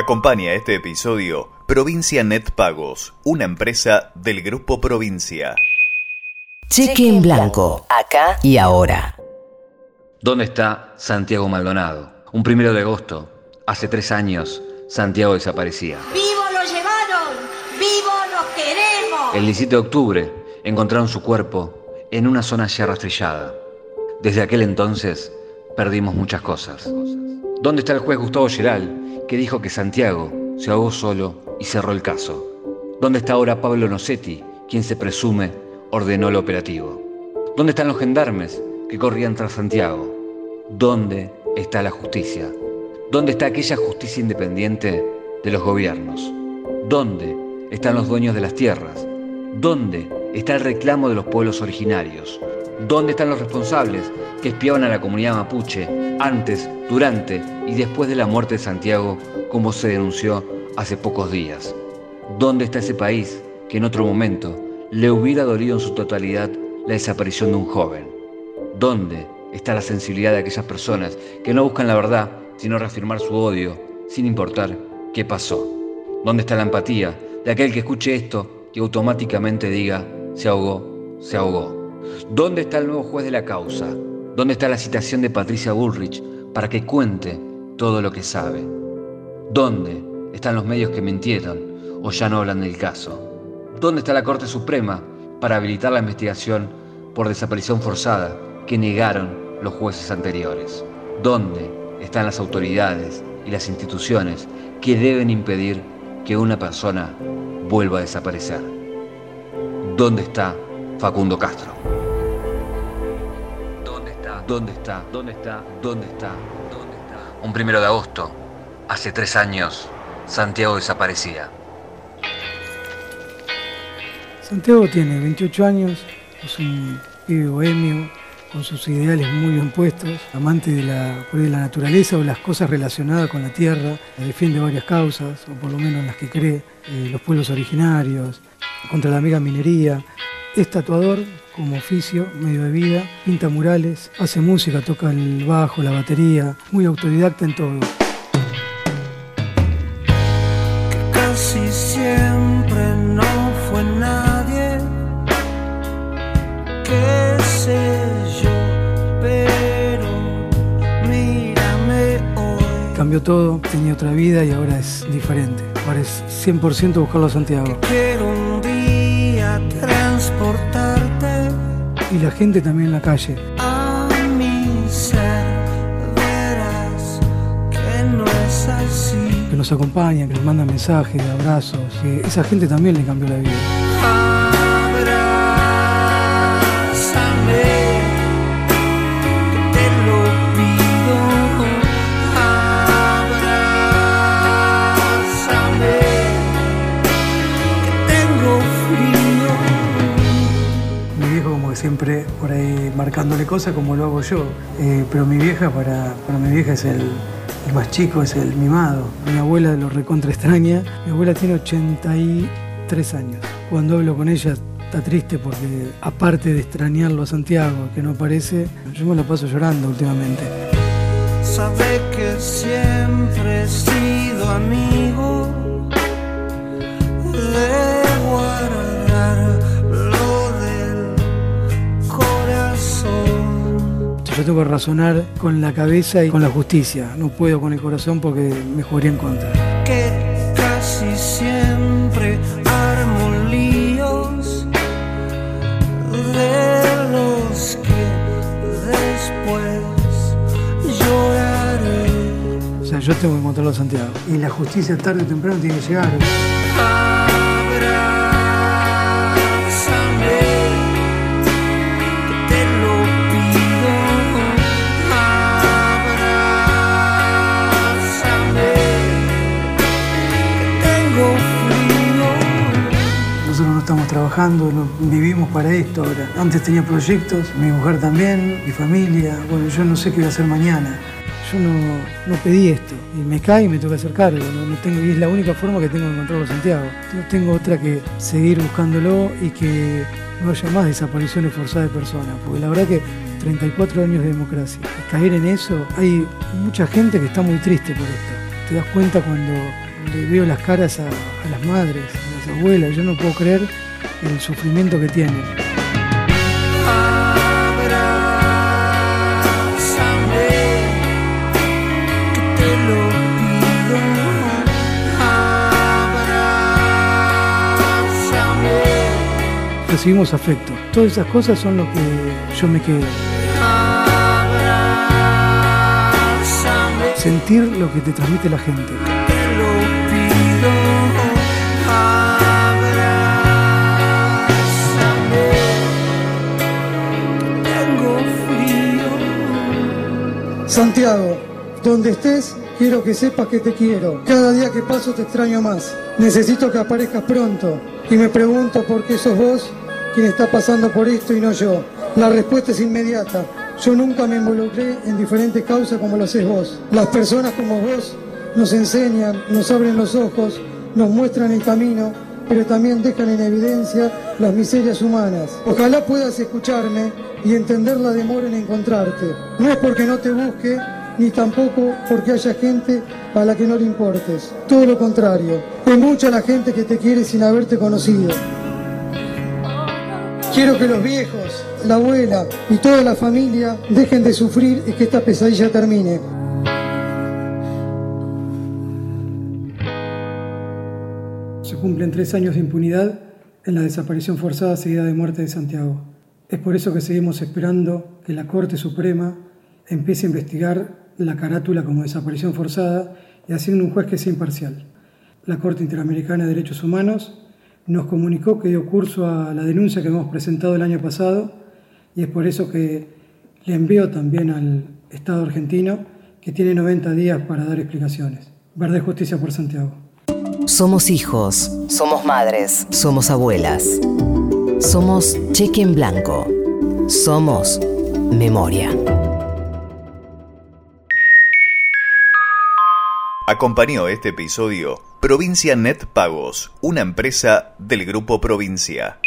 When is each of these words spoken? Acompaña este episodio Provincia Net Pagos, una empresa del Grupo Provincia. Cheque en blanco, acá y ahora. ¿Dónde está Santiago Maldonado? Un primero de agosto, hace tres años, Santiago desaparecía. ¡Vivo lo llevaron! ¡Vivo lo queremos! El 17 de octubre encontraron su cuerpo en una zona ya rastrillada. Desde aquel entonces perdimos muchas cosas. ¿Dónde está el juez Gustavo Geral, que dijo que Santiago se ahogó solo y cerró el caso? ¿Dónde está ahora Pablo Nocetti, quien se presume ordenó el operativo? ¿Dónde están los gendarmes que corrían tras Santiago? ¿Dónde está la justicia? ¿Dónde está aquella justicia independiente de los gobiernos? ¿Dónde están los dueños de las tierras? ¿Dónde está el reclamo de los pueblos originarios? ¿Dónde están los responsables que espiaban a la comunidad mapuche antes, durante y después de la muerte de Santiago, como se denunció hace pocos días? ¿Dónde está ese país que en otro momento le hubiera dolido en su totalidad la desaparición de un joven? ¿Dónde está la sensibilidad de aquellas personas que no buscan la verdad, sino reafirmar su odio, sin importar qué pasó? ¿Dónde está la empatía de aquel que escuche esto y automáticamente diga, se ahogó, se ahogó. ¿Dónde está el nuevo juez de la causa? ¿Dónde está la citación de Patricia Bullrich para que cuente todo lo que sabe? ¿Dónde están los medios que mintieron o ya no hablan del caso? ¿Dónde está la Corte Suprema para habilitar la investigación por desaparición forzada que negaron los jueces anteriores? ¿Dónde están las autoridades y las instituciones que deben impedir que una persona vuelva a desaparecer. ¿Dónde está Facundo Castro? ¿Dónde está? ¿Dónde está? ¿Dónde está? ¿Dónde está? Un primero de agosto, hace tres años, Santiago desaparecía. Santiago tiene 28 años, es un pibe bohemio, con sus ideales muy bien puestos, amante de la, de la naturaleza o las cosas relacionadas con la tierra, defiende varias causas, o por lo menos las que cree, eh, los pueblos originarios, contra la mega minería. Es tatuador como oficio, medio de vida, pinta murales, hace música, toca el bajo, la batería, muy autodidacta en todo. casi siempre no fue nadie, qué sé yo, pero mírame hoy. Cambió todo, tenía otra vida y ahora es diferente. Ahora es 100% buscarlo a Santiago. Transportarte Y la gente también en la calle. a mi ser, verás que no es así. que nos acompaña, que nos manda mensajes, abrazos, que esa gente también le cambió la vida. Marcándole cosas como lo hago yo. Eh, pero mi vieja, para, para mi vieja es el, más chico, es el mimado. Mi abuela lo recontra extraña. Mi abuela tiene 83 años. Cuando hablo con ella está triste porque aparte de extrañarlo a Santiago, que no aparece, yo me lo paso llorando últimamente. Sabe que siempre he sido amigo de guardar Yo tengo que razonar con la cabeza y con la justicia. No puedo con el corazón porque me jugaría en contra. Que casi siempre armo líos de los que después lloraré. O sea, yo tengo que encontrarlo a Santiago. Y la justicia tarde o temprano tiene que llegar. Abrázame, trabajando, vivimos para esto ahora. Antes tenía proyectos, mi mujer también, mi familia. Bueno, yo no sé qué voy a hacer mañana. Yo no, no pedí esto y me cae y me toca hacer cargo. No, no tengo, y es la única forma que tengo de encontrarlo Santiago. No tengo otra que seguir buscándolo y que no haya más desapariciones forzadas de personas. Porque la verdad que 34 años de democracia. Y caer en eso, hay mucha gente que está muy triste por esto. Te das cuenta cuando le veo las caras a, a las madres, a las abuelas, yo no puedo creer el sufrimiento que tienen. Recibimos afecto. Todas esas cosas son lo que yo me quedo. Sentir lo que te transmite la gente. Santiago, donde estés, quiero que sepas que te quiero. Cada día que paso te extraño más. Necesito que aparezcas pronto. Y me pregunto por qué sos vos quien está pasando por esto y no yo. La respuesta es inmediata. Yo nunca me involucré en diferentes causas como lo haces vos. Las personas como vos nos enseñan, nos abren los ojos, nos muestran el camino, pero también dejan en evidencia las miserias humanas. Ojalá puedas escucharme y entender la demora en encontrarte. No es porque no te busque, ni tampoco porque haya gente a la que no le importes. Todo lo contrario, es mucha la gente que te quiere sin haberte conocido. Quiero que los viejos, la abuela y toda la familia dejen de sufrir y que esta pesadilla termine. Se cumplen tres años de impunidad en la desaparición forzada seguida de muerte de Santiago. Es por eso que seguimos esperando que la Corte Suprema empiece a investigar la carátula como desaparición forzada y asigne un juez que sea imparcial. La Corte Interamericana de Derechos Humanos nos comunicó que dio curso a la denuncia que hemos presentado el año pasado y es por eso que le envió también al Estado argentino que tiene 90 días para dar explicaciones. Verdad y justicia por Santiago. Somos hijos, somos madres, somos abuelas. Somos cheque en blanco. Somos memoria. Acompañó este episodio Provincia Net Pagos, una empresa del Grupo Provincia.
Acompaña 0.00 0.54
este 0.54 0.76
episodio 0.76 1.50
Provincia 1.66 2.24
Net 2.24 2.52
Pagos, 2.52 3.12
una 3.22 3.44
empresa 3.44 4.12
del 4.14 4.40
Grupo 4.40 4.80
Provincia. 4.80 5.56
Cheque 6.70 7.06
en 7.06 7.20
blanco, 7.20 7.84
acá 7.90 8.38
y 8.42 8.56
ahora. 8.56 9.14
¿Dónde 10.22 10.44
está 10.44 10.94
Santiago 10.96 11.50
Maldonado? 11.50 12.24
Un 12.32 12.42
primero 12.42 12.72
de 12.72 12.80
agosto, 12.80 13.28
hace 13.66 13.88
tres 13.88 14.10
años, 14.10 14.62
Santiago 14.88 15.34
desaparecía. 15.34 15.98
¡Vivo 16.14 16.44
lo 16.50 16.64
llevaron! 16.64 17.36
¡Vivo 17.78 18.14
lo 18.32 18.54
queremos! 18.56 19.34
El 19.34 19.44
17 19.44 19.68
de 19.68 19.80
octubre 19.82 20.32
encontraron 20.64 21.08
su 21.08 21.20
cuerpo 21.20 22.08
en 22.10 22.26
una 22.26 22.42
zona 22.42 22.68
ya 22.68 22.86
rastrillada. 22.86 23.52
Desde 24.22 24.40
aquel 24.40 24.62
entonces 24.62 25.30
perdimos 25.76 26.14
muchas 26.14 26.40
cosas. 26.40 26.88
¿Dónde 27.62 27.80
está 27.80 27.92
el 27.92 27.98
juez 27.98 28.18
Gustavo 28.18 28.48
Geral, 28.48 29.22
que 29.28 29.36
dijo 29.36 29.60
que 29.60 29.68
Santiago 29.68 30.32
se 30.56 30.70
ahogó 30.70 30.90
solo 30.90 31.34
y 31.60 31.64
cerró 31.66 31.92
el 31.92 32.00
caso? 32.00 32.42
¿Dónde 33.02 33.18
está 33.18 33.34
ahora 33.34 33.60
Pablo 33.60 33.86
Nocetti, 33.86 34.42
quien 34.66 34.82
se 34.82 34.96
presume 34.96 35.50
ordenó 35.90 36.30
el 36.30 36.36
operativo? 36.36 37.02
¿Dónde 37.58 37.72
están 37.72 37.88
los 37.88 37.98
gendarmes 37.98 38.62
que 38.88 38.98
corrían 38.98 39.34
tras 39.34 39.52
Santiago? 39.52 40.10
¿Dónde 40.70 41.30
está 41.54 41.82
la 41.82 41.90
justicia? 41.90 42.50
¿Dónde 43.10 43.32
está 43.32 43.44
aquella 43.44 43.76
justicia 43.76 44.22
independiente 44.22 45.04
de 45.44 45.50
los 45.50 45.62
gobiernos? 45.62 46.32
¿Dónde 46.88 47.36
están 47.70 47.94
los 47.94 48.08
dueños 48.08 48.34
de 48.34 48.40
las 48.40 48.54
tierras? 48.54 49.06
¿Dónde 49.56 50.08
está 50.32 50.54
el 50.54 50.62
reclamo 50.62 51.10
de 51.10 51.14
los 51.14 51.26
pueblos 51.26 51.60
originarios? 51.60 52.40
¿Dónde 52.88 53.12
están 53.12 53.30
los 53.30 53.40
responsables 53.40 54.10
que 54.42 54.48
espiaban 54.48 54.84
a 54.84 54.88
la 54.88 55.00
comunidad 55.00 55.36
mapuche 55.36 55.86
antes, 56.18 56.68
durante 56.88 57.42
y 57.66 57.74
después 57.74 58.08
de 58.08 58.16
la 58.16 58.26
muerte 58.26 58.54
de 58.54 58.58
Santiago, 58.58 59.18
como 59.50 59.72
se 59.72 59.88
denunció 59.88 60.44
hace 60.76 60.96
pocos 60.96 61.30
días? 61.30 61.74
¿Dónde 62.38 62.64
está 62.64 62.78
ese 62.78 62.94
país 62.94 63.42
que 63.68 63.78
en 63.78 63.84
otro 63.84 64.04
momento 64.04 64.58
le 64.90 65.10
hubiera 65.10 65.44
dolido 65.44 65.76
en 65.76 65.80
su 65.80 65.94
totalidad 65.94 66.50
la 66.86 66.94
desaparición 66.94 67.50
de 67.50 67.56
un 67.56 67.66
joven? 67.66 68.08
¿Dónde 68.78 69.26
está 69.52 69.74
la 69.74 69.82
sensibilidad 69.82 70.32
de 70.32 70.38
aquellas 70.38 70.64
personas 70.64 71.18
que 71.44 71.52
no 71.52 71.64
buscan 71.64 71.86
la 71.86 71.94
verdad, 71.94 72.30
sino 72.56 72.78
reafirmar 72.78 73.20
su 73.20 73.34
odio, 73.34 73.76
sin 74.08 74.24
importar 74.24 74.76
qué 75.12 75.24
pasó? 75.24 75.66
¿Dónde 76.24 76.42
está 76.42 76.56
la 76.56 76.62
empatía 76.62 77.18
de 77.44 77.50
aquel 77.50 77.72
que 77.72 77.80
escuche 77.80 78.14
esto 78.14 78.68
y 78.72 78.80
automáticamente 78.80 79.68
diga, 79.68 80.06
se 80.34 80.48
ahogó, 80.48 81.18
se 81.20 81.36
ahogó. 81.36 81.79
¿Dónde 82.28 82.62
está 82.62 82.78
el 82.78 82.86
nuevo 82.86 83.02
juez 83.02 83.24
de 83.24 83.30
la 83.30 83.44
causa? 83.44 83.86
¿Dónde 84.36 84.52
está 84.52 84.68
la 84.68 84.76
citación 84.76 85.22
de 85.22 85.30
Patricia 85.30 85.72
Bullrich 85.72 86.22
para 86.52 86.68
que 86.68 86.84
cuente 86.84 87.38
todo 87.76 88.02
lo 88.02 88.12
que 88.12 88.22
sabe? 88.22 88.64
¿Dónde 89.52 90.02
están 90.32 90.54
los 90.54 90.64
medios 90.64 90.90
que 90.90 91.02
mintieron 91.02 92.00
o 92.02 92.10
ya 92.10 92.28
no 92.28 92.38
hablan 92.38 92.60
del 92.60 92.76
caso? 92.76 93.18
¿Dónde 93.80 94.00
está 94.00 94.12
la 94.12 94.24
Corte 94.24 94.46
Suprema 94.46 95.02
para 95.40 95.56
habilitar 95.56 95.92
la 95.92 96.00
investigación 96.00 96.68
por 97.14 97.28
desaparición 97.28 97.80
forzada 97.80 98.36
que 98.66 98.78
negaron 98.78 99.58
los 99.62 99.74
jueces 99.74 100.10
anteriores? 100.10 100.84
¿Dónde 101.22 101.70
están 102.00 102.26
las 102.26 102.38
autoridades 102.38 103.22
y 103.46 103.50
las 103.50 103.68
instituciones 103.68 104.48
que 104.80 104.96
deben 104.96 105.30
impedir 105.30 105.82
que 106.24 106.36
una 106.36 106.58
persona 106.58 107.14
vuelva 107.68 107.98
a 107.98 108.02
desaparecer. 108.02 108.60
¿Dónde 109.96 110.22
está 110.22 110.54
Facundo 110.98 111.38
Castro? 111.38 111.99
¿Dónde 114.50 114.72
está? 114.72 115.04
¿Dónde 115.12 115.30
está? 115.30 115.62
¿Dónde 115.80 116.08
está? 116.08 116.32
¿Dónde 116.72 116.96
está? 116.96 117.46
Un 117.46 117.52
primero 117.52 117.78
de 117.78 117.86
agosto, 117.86 118.32
hace 118.88 119.12
tres 119.12 119.36
años, 119.36 119.88
Santiago 120.26 120.74
desaparecía. 120.74 121.48
Santiago 124.42 124.88
tiene 124.88 125.20
28 125.20 125.64
años, 125.64 126.04
es 126.42 126.58
un 126.58 127.00
pibe 127.28 127.46
bohemio, 127.46 128.10
con 128.52 128.64
sus 128.64 128.88
ideales 128.88 129.32
muy 129.32 129.52
bien 129.52 129.70
puestos, 129.70 130.18
amante 130.34 130.72
de 130.72 130.82
la, 130.82 131.24
de 131.30 131.48
la 131.48 131.60
naturaleza 131.60 132.16
o 132.16 132.24
las 132.24 132.38
cosas 132.38 132.68
relacionadas 132.68 133.30
con 133.30 133.42
la 133.42 133.50
tierra, 133.50 134.00
defiende 134.16 134.58
varias 134.58 134.82
causas, 134.82 135.46
o 135.48 135.52
por 135.60 135.70
lo 135.70 135.78
menos 135.78 136.04
las 136.04 136.16
que 136.16 136.28
cree, 136.28 136.64
eh, 136.88 137.08
los 137.08 137.20
pueblos 137.20 137.50
originarios, 137.50 138.40
contra 138.90 139.12
la 139.12 139.20
mega 139.20 139.38
minería. 139.38 140.02
Es 140.56 140.68
tatuador 140.68 141.20
como 141.54 141.76
oficio, 141.76 142.26
medio 142.40 142.64
de 142.64 142.70
vida, 142.70 143.08
pinta 143.24 143.48
murales, 143.48 144.10
hace 144.18 144.40
música, 144.40 144.80
toca 144.80 145.10
el 145.10 145.44
bajo, 145.44 145.82
la 145.82 145.92
batería, 145.92 146.56
muy 146.72 146.86
autodidacta 146.86 147.44
en 147.44 147.54
todo. 147.54 147.80
casi 151.12 151.70
siempre 151.70 152.94
no 152.96 153.22
fue 153.68 153.82
nadie, 153.84 154.78
qué 156.84 157.42
sé 157.42 157.98
yo, 158.42 158.50
pero 159.22 160.08
mírame 161.08 162.16
hoy. 162.36 162.96
Cambió 162.96 163.22
todo, 163.22 163.60
tenía 163.70 163.92
otra 163.92 164.10
vida 164.12 164.44
y 164.44 164.50
ahora 164.50 164.78
es 164.78 165.06
diferente. 165.12 165.62
Ahora 165.86 166.00
es 166.00 166.24
100% 166.28 166.94
buscarlo 166.94 167.26
a 167.26 167.30
Santiago. 167.30 167.78
Transportarte 169.80 171.48
Y 172.12 172.18
la 172.18 172.30
gente 172.30 172.60
también 172.60 172.86
en 172.88 172.92
la 172.92 173.00
calle. 173.00 173.36
a 173.58 174.08
mi 174.38 174.88
ser, 174.88 175.46
verás 176.14 177.20
que 177.70 178.04
no 178.16 178.24
es 178.24 178.68
así. 178.68 179.46
que 179.50 179.56
nos 179.56 179.70
acompaña, 179.72 180.26
que 180.28 180.34
nos 180.34 180.44
manda 180.44 180.64
mensajes, 180.64 181.22
abrazos, 181.38 181.80
que 182.02 182.20
esa 182.20 182.44
gente 182.44 182.66
también 182.66 182.96
le 182.96 183.04
cambió 183.04 183.28
la 183.28 183.36
vida. 183.36 184.39
Marcándole 203.10 203.44
cosas 203.44 203.74
como 203.74 203.96
lo 203.96 204.04
hago 204.04 204.20
yo. 204.20 204.44
Eh, 204.78 205.04
pero 205.10 205.26
mi 205.26 205.36
vieja, 205.36 205.68
para, 205.68 206.14
para 206.28 206.38
mi 206.38 206.54
vieja 206.54 206.74
es 206.74 206.84
el, 206.84 207.02
más 207.74 207.90
chico, 207.90 208.22
es 208.22 208.36
el 208.36 208.54
mimado. 208.54 209.04
Mi 209.26 209.36
abuela 209.36 209.74
lo 209.74 209.88
recontra 209.88 210.30
extraña. 210.30 210.84
Mi 211.04 211.10
abuela 211.10 211.34
tiene 211.34 211.54
83 211.54 213.14
años. 213.14 213.40
Cuando 213.68 213.96
hablo 213.96 214.16
con 214.16 214.28
ella 214.28 214.54
está 214.84 215.00
triste 215.00 215.40
porque 215.40 215.90
aparte 216.00 216.54
de 216.54 216.60
extrañarlo 216.60 217.22
a 217.22 217.26
Santiago, 217.26 217.88
que 217.96 218.00
no 218.00 218.10
aparece, 218.10 218.68
yo 218.92 219.04
me 219.04 219.16
lo 219.16 219.24
paso 219.24 219.48
llorando 219.48 219.88
últimamente. 219.88 220.44
Sabe 221.42 222.00
que 222.14 222.38
siempre 222.38 223.64
he 223.64 223.66
sido 223.66 224.48
amigo 224.48 225.48
de 227.32 228.28
guardar 228.30 229.69
Yo 234.40 234.46
tengo 234.46 234.64
que 234.64 234.70
razonar 234.70 235.22
con 235.38 235.60
la 235.60 235.74
cabeza 235.74 236.24
y 236.24 236.30
con 236.30 236.40
la 236.40 236.48
justicia. 236.48 237.10
No 237.14 237.28
puedo 237.28 237.60
con 237.60 237.74
el 237.74 237.80
corazón 237.82 238.22
porque 238.22 238.50
me 238.74 238.82
jugaría 238.82 239.10
en 239.10 239.18
contra. 239.18 239.52
Que 239.84 240.54
casi 240.56 241.14
siempre 241.14 242.38
armo 242.64 243.50
líos 243.50 244.66
de 246.32 247.12
los 247.12 247.76
que 247.82 248.02
después 248.88 249.82
lloraré. 251.00 252.10
O 252.80 252.86
sea, 252.86 252.98
yo 252.98 253.14
tengo 253.16 253.34
que 253.34 253.40
encontrarlo 253.40 253.72
a 253.72 253.74
Santiago. 253.74 254.08
Y 254.26 254.38
la 254.38 254.48
justicia 254.48 254.96
tarde 254.96 255.22
o 255.22 255.26
temprano 255.26 255.60
tiene 255.60 255.76
que 255.80 255.86
llegar. 255.86 256.10
Abrázame, 256.78 257.29
trabajando, 274.40 274.88
vivimos 275.00 275.48
para 275.50 275.72
esto 275.72 276.02
ahora. 276.02 276.28
Antes 276.38 276.62
tenía 276.62 276.82
proyectos, 276.82 277.46
mi 277.58 277.66
mujer 277.66 278.00
también, 278.00 278.62
mi 278.64 278.72
familia. 278.72 279.38
Bueno, 279.50 279.68
yo 279.68 279.84
no 279.84 279.96
sé 279.96 280.10
qué 280.10 280.16
voy 280.16 280.24
a 280.24 280.28
hacer 280.28 280.46
mañana. 280.46 280.98
Yo 281.52 281.58
no, 281.58 281.72
no 282.26 282.36
pedí 282.42 282.68
esto 282.68 282.94
y 283.18 283.22
me 283.22 283.40
cae 283.40 283.64
y 283.64 283.68
me 283.68 283.78
toca 283.78 283.96
hacer 283.96 284.12
cargo. 284.12 284.38
No, 284.38 284.66
no 284.66 284.76
tengo, 284.76 285.02
y 285.02 285.10
es 285.10 285.18
la 285.18 285.28
única 285.28 285.52
forma 285.52 285.80
que 285.80 285.88
tengo 285.88 286.06
de 286.06 286.12
encontrarlo 286.12 286.46
Santiago. 286.46 286.84
No 287.12 287.22
tengo 287.28 287.52
otra 287.52 287.78
que 287.78 288.00
seguir 288.18 288.62
buscándolo 288.62 289.30
y 289.42 289.50
que 289.50 290.04
no 290.42 290.52
haya 290.52 290.70
más 290.70 290.86
desapariciones 290.86 291.52
forzadas 291.52 291.92
de 291.92 291.98
personas. 291.98 292.34
Porque 292.44 292.60
la 292.60 292.68
verdad 292.68 292.86
que 292.86 293.02
34 293.40 294.04
años 294.04 294.22
de 294.22 294.28
democracia. 294.28 294.80
Y 294.80 295.10
caer 295.10 295.34
en 295.34 295.46
eso, 295.46 295.86
hay 295.98 296.26
mucha 296.62 296.86
gente 296.86 297.20
que 297.20 297.26
está 297.26 297.42
muy 297.42 297.58
triste 297.58 297.94
por 297.94 298.04
esto. 298.04 298.68
Te 298.68 298.74
das 298.76 298.86
cuenta 298.86 299.20
cuando 299.20 299.52
le 300.14 300.26
veo 300.26 300.46
las 300.46 300.60
caras 300.60 300.98
a, 300.98 301.08
a 301.08 301.50
las 301.50 301.66
madres, 301.66 302.04
a 302.14 302.50
las 302.50 302.58
abuelas, 302.58 302.96
yo 302.96 303.02
no 303.02 303.16
puedo 303.16 303.34
creer 303.34 303.60
el 304.22 304.40
sufrimiento 304.40 305.00
que 305.00 305.08
tienen. 305.08 305.42
Recibimos 319.88 320.32
afecto. 320.32 320.72
Todas 320.92 321.12
esas 321.12 321.26
cosas 321.26 321.58
son 321.58 321.76
lo 321.76 321.84
que 321.92 322.00
yo 322.58 322.68
me 322.68 322.80
quedo. 322.80 323.00
Sentir 327.16 327.64
lo 327.64 327.92
que 327.92 328.00
te 328.00 328.12
transmite 328.12 328.48
la 328.48 328.58
gente. 328.58 329.19
Santiago, 340.80 341.36
donde 341.84 342.12
estés, 342.12 342.56
quiero 342.78 343.04
que 343.04 343.12
sepas 343.12 343.48
que 343.48 343.60
te 343.60 343.74
quiero. 343.74 344.22
Cada 344.24 344.50
día 344.52 344.70
que 344.70 344.80
paso 344.80 345.12
te 345.12 345.20
extraño 345.20 345.60
más. 345.60 345.94
Necesito 346.16 346.72
que 346.72 346.78
aparezcas 346.78 347.22
pronto. 347.24 347.78
Y 348.08 348.14
me 348.14 348.30
pregunto 348.30 348.82
por 348.84 349.04
qué 349.04 349.18
sos 349.18 349.36
vos 349.36 349.68
quien 350.14 350.28
está 350.28 350.50
pasando 350.50 350.90
por 350.90 351.06
esto 351.06 351.34
y 351.34 351.40
no 351.42 351.52
yo. 351.52 351.84
La 352.16 352.30
respuesta 352.30 352.72
es 352.72 352.80
inmediata. 352.80 353.44
Yo 353.78 353.94
nunca 353.94 354.26
me 354.26 354.36
involucré 354.36 354.96
en 355.04 355.18
diferentes 355.18 355.62
causas 355.64 355.98
como 355.98 356.16
lo 356.16 356.24
haces 356.24 356.48
vos. 356.48 356.78
Las 356.92 357.08
personas 357.08 357.52
como 357.52 357.78
vos 357.82 358.14
nos 358.56 358.72
enseñan, 358.72 359.38
nos 359.50 359.70
abren 359.70 359.98
los 359.98 360.14
ojos, 360.14 360.58
nos 360.94 361.10
muestran 361.10 361.52
el 361.52 361.62
camino, 361.62 362.10
pero 362.48 362.64
también 362.64 363.02
dejan 363.02 363.28
en 363.28 363.42
evidencia 363.42 364.10
las 364.40 364.54
miserias 364.54 365.02
humanas. 365.02 365.50
Ojalá 365.66 366.04
puedas 366.04 366.40
escucharme 366.40 367.12
y 367.44 367.54
entender 367.54 367.98
la 367.98 368.10
demora 368.10 368.46
en 368.48 368.54
encontrarte. 368.54 369.26
No 369.58 369.70
es 369.70 369.76
porque 369.76 370.04
no 370.04 370.18
te 370.18 370.30
busque, 370.30 370.78
ni 371.18 371.30
tampoco 371.30 371.94
porque 372.08 372.32
haya 372.32 372.54
gente 372.54 373.02
a 373.34 373.44
la 373.44 373.54
que 373.54 373.66
no 373.66 373.76
le 373.76 373.84
importes. 373.84 374.50
Todo 374.66 374.86
lo 374.86 374.98
contrario, 374.98 375.62
es 375.84 375.98
mucha 375.98 376.30
la 376.30 376.40
gente 376.40 376.72
que 376.72 376.84
te 376.84 376.96
quiere 376.96 377.22
sin 377.22 377.42
haberte 377.42 377.78
conocido. 377.78 378.30
Quiero 380.54 380.78
que 380.78 380.88
los 380.88 381.02
viejos, 381.02 381.64
la 381.86 381.96
abuela 381.96 382.46
y 382.70 382.76
toda 382.78 383.02
la 383.02 383.14
familia 383.14 383.76
dejen 383.90 384.24
de 384.24 384.32
sufrir 384.32 384.82
y 384.86 384.92
que 384.92 385.04
esta 385.04 385.20
pesadilla 385.20 385.70
termine. 385.70 386.18
Se 391.62 391.76
cumplen 391.76 392.10
tres 392.10 392.34
años 392.34 392.54
de 392.54 392.60
impunidad 392.60 393.29
en 393.64 393.74
la 393.74 393.82
desaparición 393.82 394.38
forzada 394.38 394.76
seguida 394.76 395.04
de 395.04 395.14
muerte 395.14 395.42
de 395.42 395.48
Santiago. 395.48 396.02
Es 396.48 396.58
por 396.58 396.74
eso 396.74 396.92
que 396.94 397.00
seguimos 397.00 397.42
esperando 397.42 398.20
que 398.24 398.32
la 398.32 398.46
Corte 398.46 398.76
Suprema 398.76 399.38
empiece 399.86 400.26
a 400.26 400.30
investigar 400.30 401.10
la 401.18 401.36
carátula 401.36 401.84
como 401.84 402.02
desaparición 402.02 402.54
forzada 402.54 403.14
y 403.46 403.52
asigne 403.52 403.82
un 403.82 403.90
juez 403.90 404.06
que 404.06 404.18
sea 404.18 404.32
imparcial. 404.32 404.86
La 405.46 405.58
Corte 405.58 405.82
Interamericana 405.82 406.44
de 406.44 406.54
Derechos 406.54 406.82
Humanos 406.82 407.38
nos 407.86 408.06
comunicó 408.06 408.58
que 408.58 408.68
dio 408.68 408.86
curso 408.86 409.26
a 409.26 409.52
la 409.52 409.64
denuncia 409.64 410.02
que 410.02 410.08
hemos 410.08 410.30
presentado 410.30 410.74
el 410.74 410.82
año 410.82 411.00
pasado 411.00 411.52
y 412.14 412.22
es 412.22 412.28
por 412.28 412.46
eso 412.46 412.70
que 412.70 413.08
le 413.64 413.74
envió 413.74 414.10
también 414.10 414.50
al 414.50 414.84
Estado 415.10 415.42
argentino 415.42 416.06
que 416.40 416.52
tiene 416.52 416.74
90 416.74 417.12
días 417.12 417.42
para 417.42 417.64
dar 417.64 417.78
explicaciones. 417.78 418.50
Verdad 418.74 418.98
y 418.98 419.00
justicia 419.00 419.38
por 419.38 419.52
Santiago. 419.52 420.09
Somos 420.70 421.10
hijos, 421.10 421.68
somos 421.88 422.24
madres, 422.24 422.86
somos 422.90 423.28
abuelas. 423.28 423.84
Somos 424.78 425.36
cheque 425.50 425.82
en 425.82 425.96
blanco. 425.96 426.46
Somos 427.08 427.80
memoria. 428.30 428.96
Acompañó 433.48 434.06
este 434.06 434.28
episodio 434.28 435.02
Provincia 435.18 435.74
Net 435.74 436.06
Pagos, 436.06 436.70
una 436.80 437.00
empresa 437.00 437.74
del 437.78 438.06
Grupo 438.06 438.40
Provincia. 438.40 439.18